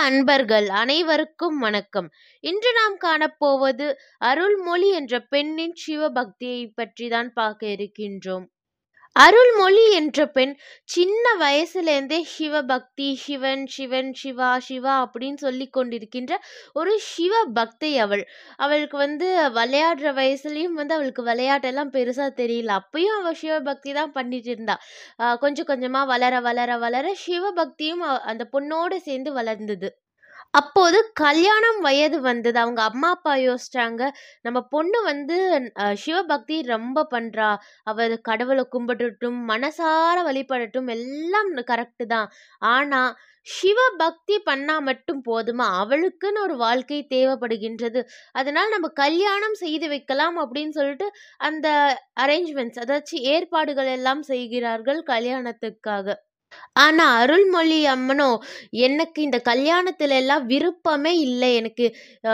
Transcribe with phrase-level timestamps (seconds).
[0.00, 2.08] அன்பர்கள் அனைவருக்கும் வணக்கம்.
[2.44, 3.86] இன்று நாம் காணப்போவது
[4.18, 8.46] அருள்மொழி என்ற பெண்ணின் சிவபக்தியை பற்றி தான் பார்க்க இருக்கின்றோம்.
[9.16, 10.52] அருள்மொழி என்ற பெண்
[10.88, 16.32] சின்ன வயசுலேருந்தே சிவபக்தி, சிவன், சிவன், சிவா, சிவா அப்படின்னு சொல்லி கொண்டிருக்கின்ற
[16.72, 18.24] ஒரு சிவபக்தை அவள்.
[18.56, 19.28] அவளுக்கு வந்து
[19.58, 22.78] விளையாடுற வயசுலேயும் வந்து அவளுக்கு விளையாட்டெல்லாம் பெருசாக தெரியல.
[22.80, 24.76] அப்பயும் அவள் சிவபக்தி தான் பண்ணிட்டு இருந்தா.
[25.38, 29.90] கொஞ்சம் கொஞ்சமாக வளர, வளர, வளர சிவபக்தியும் அந்த பொண்ணோடு சேர்ந்து வளர்ந்தது.
[30.54, 32.56] அப்போது கல்யாணம் வயது வந்தது.
[32.62, 34.02] அவங்க அம்மா, அப்பா யோசிச்சாங்க,
[34.44, 35.36] நம்ம பொண்ணு வந்து
[35.80, 37.50] அ சிவபக்தி ரொம்ப பண்றா.
[37.86, 42.28] அவ கடவுளை கும்பிடட்டும், மனசார வழிபடட்டும் எல்லாம் கரெக்ட்டு தான்.
[42.70, 43.02] ஆனா,
[43.46, 45.66] சிவபக்தி பண்ணா மட்டும் போதுமா?
[45.80, 48.00] அவளுக்குன்னு ஒரு வாழ்க்கை தேவைப்படுகின்றது.
[48.34, 51.08] அதனால நம்ம கல்யாணம் செய்து வைக்கலாம் அப்படின்னு சொல்லிட்டு
[51.42, 51.68] அந்த
[52.22, 56.06] அரேஞ்ச்மெண்ட்ஸ் அதாச்சு ஏற்பாடுகள் எல்லாம் செய்கிறார்கள் கல்யாணத்துக்காக.
[56.76, 58.28] ஆனா, அருள்மொழி அம்மனோ,
[58.80, 61.86] எனக்கு இந்த கல்யாணத்துல எல்லாம் விருப்பமே இல்லை எனக்கு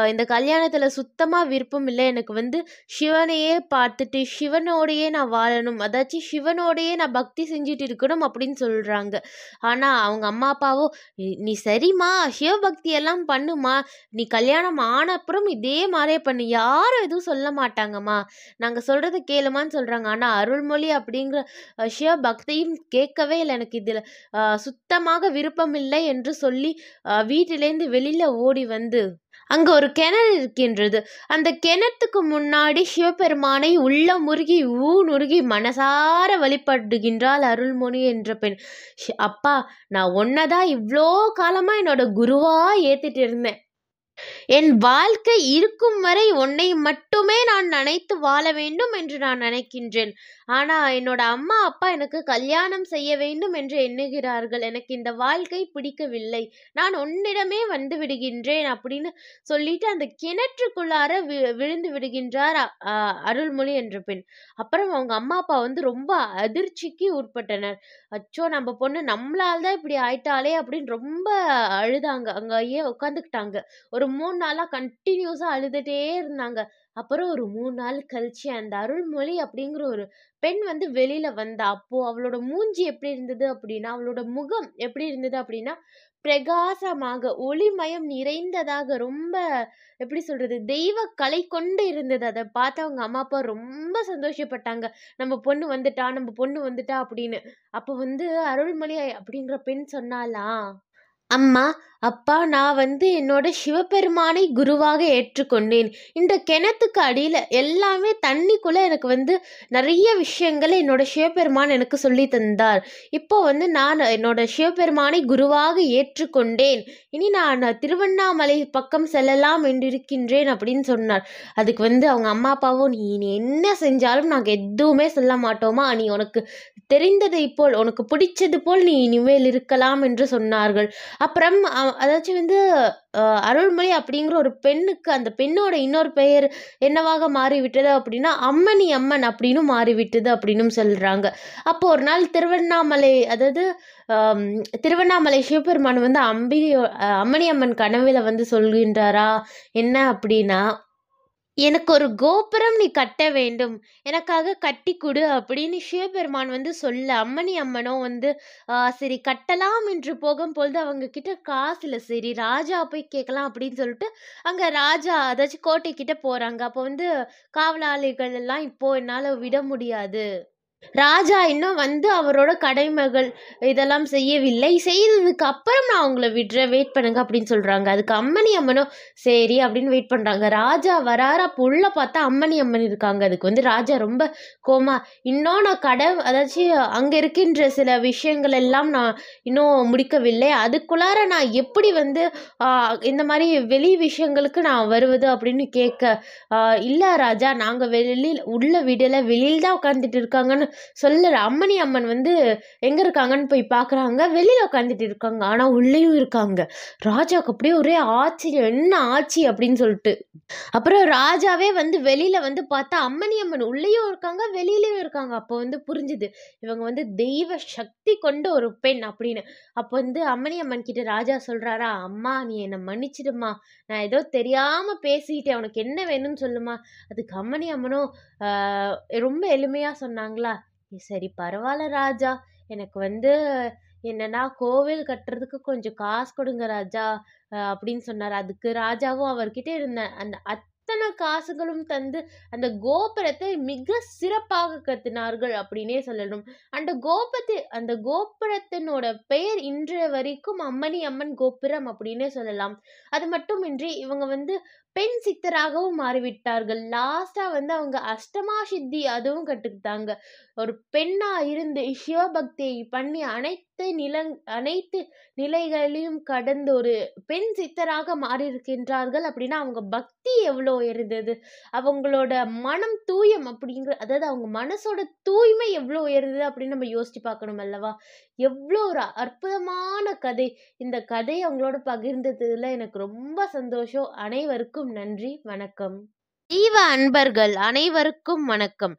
[0.09, 2.59] இந்த கல்யாணத்துல சுத்தமா விருப்பம் இல்லை எனக்கு வந்து
[2.97, 5.81] சிவனையே பார்த்துட்டு, சிவனோடையே நான் வாழணும்.
[5.81, 9.15] அதாச்சும் சிவனோடையே நான் பக்தி செஞ்சுட்டு இருக்கணும் அப்படின்னு சொல்றாங்க.
[9.63, 10.87] ஆனா, அவங்க அம்மா, அப்பாவோ,
[11.41, 13.75] "நீ சரிம்மா, சிவபக்தி எல்லாம் பண்ணும்மா.
[14.11, 16.47] நீ கல்யாணம் ஆன அப்புறம் இதே மாதிரியே பண்ணு.
[16.51, 18.19] யாரும் எதுவும் சொல்ல மாட்டாங்கம்மா.
[18.57, 20.07] நாங்க சொல்றத கேளுமான்னு" சொல்றாங்க.
[20.09, 21.39] ஆனா, அருள்மொழி அப்படிங்கிற
[21.79, 24.01] அ சிவபக்தியும் கேட்கவே இல்லை எனக்கு இதுல
[24.59, 26.73] சுத்தமாக விருப்பமில்லை என்று சொல்லி
[27.29, 29.03] வீட்டிலேருந்து வெளியில ஓடி வந்து,
[29.51, 30.99] அங்க ஒரு கிணறு இருக்கின்றது.
[31.27, 38.57] அந்த கிணத்துக்கு முன்னாடி சிவபெருமானை உள்ள முருகி ஊ நுருகி மனசார வழிபடுகின்றாள் அருள்மொழி என்ற பெண்.
[39.23, 39.55] "அப்பா,
[39.89, 43.61] நான் ஒன்னதான் இவ்வளோ காலமா என்னோட குருவா ஏத்துட்டு இருந்தேன்.
[44.51, 50.13] என் வாழ்க்கை இருக்கும் வரை உன்னை மட்டுமே நான் நினைத்து வாழ வேண்டும் என்று நான் நினைக்கின்றேன்.
[50.49, 54.63] ஆனா, என்னோட அம்மா, அப்பா எனக்கு கல்யாணம் செய்ய வேண்டும் என்று எண்ணுகிறார்கள்.
[54.63, 56.43] எனக்கு இந்த வாழ்க்கை பிடிக்கவில்லை.
[56.73, 59.11] நான் உன்னிடமே வந்து விடுகின்றேன்" அப்படின்னு
[59.45, 60.95] சொல்லிட்டு அந்த கிணற்றுக்குள்ளார
[61.27, 62.61] வி விழுந்து விடுகின்றார்
[63.27, 64.23] அருள்மொழி என்ற பெண்.
[64.59, 67.79] அப்புறம் அவங்க அம்மா, அப்பா வந்து ரொம்ப அதிர்ச்சிக்கு உட்பட்டனர்.
[68.13, 68.45] "அச்சோ!
[68.49, 71.29] நம்ம பொண்ணு நம்மளால தான் இப்படி ஆயிட்டாலே அப்படின்னு ரொம்ப
[71.81, 72.29] அழுதாங்க.
[72.39, 73.57] அங்கேயே உட்காந்துக்கிட்டாங்க.
[73.93, 76.61] ஒரு மூணு நாளாக கண்டினியூஸாக அழுதுட்டே இருந்தாங்க.
[76.93, 80.09] அப்புறம் ஒரு மூணு நாள் கழிச்சு அந்த அருள்மொழி அப்படிங்கிற ஒரு
[80.39, 81.69] பெண் வந்து வெளியில வந்தா.
[81.69, 85.75] அப்போ அவளோட மூஞ்சி எப்படி இருந்தது அப்படின்னா, அவளோட முகம் எப்படி இருந்தது அப்படின்னா,
[86.21, 89.37] பிரகாசமாக, ஒளிமயம் நிறைந்ததாக ரொம்ப
[89.97, 90.65] எப்படி சொல்றது?
[90.65, 92.27] தெய்வ கலை கொண்டு இருந்தது.
[92.27, 94.87] அதை பார்த்து அவங்க அம்மா, அப்பா ரொம்ப சந்தோஷப்பட்டாங்க.
[95.17, 97.41] "நம்ம பொண்ணு வந்துட்டா, நம்ம பொண்ணு வந்துட்டா" அப்படின்னு.
[97.71, 100.67] அப்போ வந்து அருள்மொழி அப்படிங்கிற பெண் சொன்னாலாம்
[101.31, 101.65] "அம்மா,
[102.01, 105.89] அப்பா நான் வந்து என்னோட சிவபெருமானை குருவாக ஏற்றுக்கொண்டேன்.
[106.13, 109.35] இந்த கிணத்துக்கு அடியில் எல்லாமே தண்ணிக்குள்ளே எனக்கு வந்து
[109.69, 112.83] நிறைய விஷயங்களை என்னோட சிவபெருமான் எனக்கு சொல்லி தந்தார்.
[113.11, 116.83] இப்போ வந்து நான் என்னோட சிவபெருமானை குருவாக ஏற்றுக்கொண்டேன்.
[117.11, 121.27] இனி நான் திருவண்ணாமலை பக்கம் செல்லலாம் என்றிருக்கின்றேன்" அப்படின்னு சொன்னார்.
[121.55, 126.41] அதுக்கு வந்து அவங்க அம்மா, அப்பாவும், "நீ நீ என்ன செஞ்சாலும் நாங்கள் எதுவுமே சொல்ல மாட்டோமா நீ உனக்கு
[126.91, 130.89] தெரிந்ததை போல், உனக்கு பிடிச்சது போல் நீ இனிமேல் இருக்கலாம்" என்று சொன்னார்கள்.
[131.27, 131.59] அப்புறம்
[132.03, 132.59] அதாச்சும் வந்து
[133.49, 136.47] அருள்மொழி அப்படிங்கிற ஒரு பெண்ணுக்கு அந்த பெண்ணோட இன்னொரு பெயர்
[136.81, 141.27] என்னவாக மாறிவிட்டது அப்படின்னா, அம்மணி அம்மன் அப்படின்னு மாறிவிட்டது அப்படின்னும் சொல்கிறாங்க
[141.67, 143.65] அப்போ ஒரு நாள் திருவண்ணாமலை அதாவது
[144.85, 146.83] திருவண்ணாமலை சிவபெருமான் வந்து அம்பிகையோ
[147.23, 149.29] அம்மணி அம்மன் கனவில் வந்து சொல்கின்றாரா,
[149.75, 150.61] என்ன அப்படின்னா,
[151.59, 153.75] "எனக்கு ஒரு கோபுரம் நீ கட்ட வேண்டும்.
[154.07, 158.31] எனக்காக கட்டி கொடு அப்படின்னு சிவபெருமான் வந்து சொல்ல, அம்மணி அம்மனோ வந்து
[158.99, 161.75] சரி கட்டலாம் என்று போகும்பொழுது அவங்க கிட்ட காசு
[162.07, 164.09] சரி ராஜா போய் கேட்கலாம் அப்படின்னு சொல்லிட்டு,
[164.45, 167.09] அங்கே ராஜா அதாச்சும் கோட்டை கிட்ட போகிறாங்க அப்போ வந்து
[167.55, 170.27] காவலாளிகள் எல்லாம், "இப்போ என்னால் விட முடியாது.
[170.95, 173.27] ராஜா இன்னும் வந்து அவரோட கடமைகள்
[173.71, 174.71] இதெல்லாம் செய்யவில்லை.
[174.87, 176.71] செய்ததுக்கு அப்புறம் நான் உங்களை விடுறேன்.
[176.73, 177.89] வெயிட் பண்ணுங்க" அப்படின்னு சொல்றாங்க.
[177.95, 178.91] அதுக்கு அம்மணி அம்மனும்
[179.25, 180.49] சரி அப்படின்னு வெயிட் பண்றாங்க.
[180.57, 181.43] ராஜா வராரு.
[181.49, 181.65] அப்போ
[181.97, 183.23] பார்த்தா அம்மணி அம்மன் இருக்காங்க.
[183.29, 184.23] அதுக்கு வந்து ராஜா ரொம்ப
[184.69, 184.95] கோமா
[185.31, 186.65] "இன்னும் நான் கடை அதாச்சு
[186.99, 187.45] அங்க இருக்கின்ற
[187.77, 189.13] சில விஷயங்கள் எல்லாம் நான்
[189.45, 190.51] இன்னும் முடிக்கவில்லை.
[190.65, 191.03] அதுக்குள்ளார
[191.35, 192.23] நான் எப்படி வந்து
[193.11, 196.03] இந்த மாதிரி வெளி விஷயங்களுக்கு நான் வருவது" அப்படின்னு கேட்க,
[196.51, 198.25] இல்லை "இல்ல ராஜா, நாங்க வெளியில்
[198.55, 199.03] உள்ள விடல.
[199.31, 202.33] வெளியில் தான் உட்காந்துட்டு இருக்காங்கன்னு" சொல்ல அம்மணி அம்மன் வந்து
[202.79, 204.23] எங்க இருக்காங்கன்னு போய் பார்க்குறாங்க.
[204.37, 205.45] வெளியில உட்கார்ந்துட்டு இருக்காங்க.
[205.45, 206.61] ஆனா உள்ளேயும் இருக்காங்க.
[207.05, 208.65] ராஜாவுக்கு அப்படியே ஒரே ஆச்சரியம்.
[208.65, 210.13] "என்ன ஆச்சு?" அப்படின்னு சொல்லிட்டு.
[210.71, 215.35] அப்புறம் ராஜாவே வந்து வெளியில் வந்து பார்த்தா அம்மணி அம்மன் உள்ளேயும் இருக்காங்க, வெளியிலையும் இருக்காங்க.
[215.35, 216.29] அப்போ வந்து புரிஞ்சுது.
[216.59, 219.43] இவங்க வந்து தெய்வ சக்தி கொண்ட ஒரு பெண் அப்படின்னு.
[219.73, 223.51] அப்போ வந்து அம்மணி அம்மன் கிட்ட ராஜா சொல்றாரா, "அம்மா நீ என்னை மன்னிச்சிடுமா
[223.87, 225.57] நான் ஏதோ தெரியாம பேசிட்டேன்.
[225.57, 226.77] உனக்கு என்ன வேணும்னு சொல்லுமா
[227.09, 228.09] அதுக்கு அம்மணி அம்மனும்
[229.19, 230.53] ரொம்ப எளிமையா சொன்னாங்களா,
[230.93, 232.33] "சரி பரவாயில்ல ராஜா.
[232.71, 233.33] எனக்கு வந்து
[234.05, 237.05] என்னன்னா கோவில் கட்டுறதுக்கு கொஞ்சம் காசு கொடுங்க ராஜா
[237.53, 238.35] அஹ் அப்படின்னு சொன்னார்.
[238.35, 240.73] அதுக்கு ராஜாவும் அவர்கிட்ட இருந்த அந்த அத்தனை
[241.17, 242.19] காசுகளும் தந்து
[242.53, 246.45] அந்த கோபுரத்தை மிக சிறப்பாக கத்தினார்கள் அப்படின்னே சொல்லணும்.
[246.71, 252.77] அந்த கோபத்தை அந்த கோபுரத்தினோட பெயர் இன்றைய வரைக்கும் அம்மணி அம்மன் கோபுரம் அப்படின்னே சொல்லலாம்.
[253.13, 254.57] அது மட்டுமின்றி இவங்க வந்து
[254.97, 256.81] பெண் சித்தராகவும் மாறிவிட்டார்கள்.
[256.93, 260.11] லாஸ்டா வந்து அவங்க அஷ்டமா சித்தி அதுவும் கற்றுக்கிட்டாங்க.
[260.57, 263.63] ஒரு பெண்ணா இருந்து சிவபக்தியை பண்ணி அனைத்து
[263.95, 264.17] நில
[264.57, 265.01] அனைத்து
[265.39, 266.93] நிலைகளையும் கடந்து ஒரு
[267.27, 271.33] பெண் சித்தராக மாறியிருக்கின்றார்கள் அப்படின்னா அவங்க பக்தி எவ்வளோ உயர்ந்தது?
[271.73, 277.93] அவங்களோட மனம் தூயம் அப்படிங்கிற அதாவது அவங்க மனசோட தூய்மை எவ்வளோ உயர்ந்தது அப்படின்னு நம்ம யோசிச்சு பார்க்கணும் அல்லவா?
[278.39, 280.49] எவ்வளோ ஒரு அற்புதமான கதை.
[280.77, 284.09] இந்த கதையை அவங்களோட பகிர்ந்ததுல எனக்கு ரொம்ப சந்தோஷம்.
[284.25, 285.97] அனைவருக்கும் அனைவருக்கும் நன்றி வணக்கம்.
[286.51, 288.95] ஜீவ அன்பர்கள் அனைவருக்கும் வணக்கம்.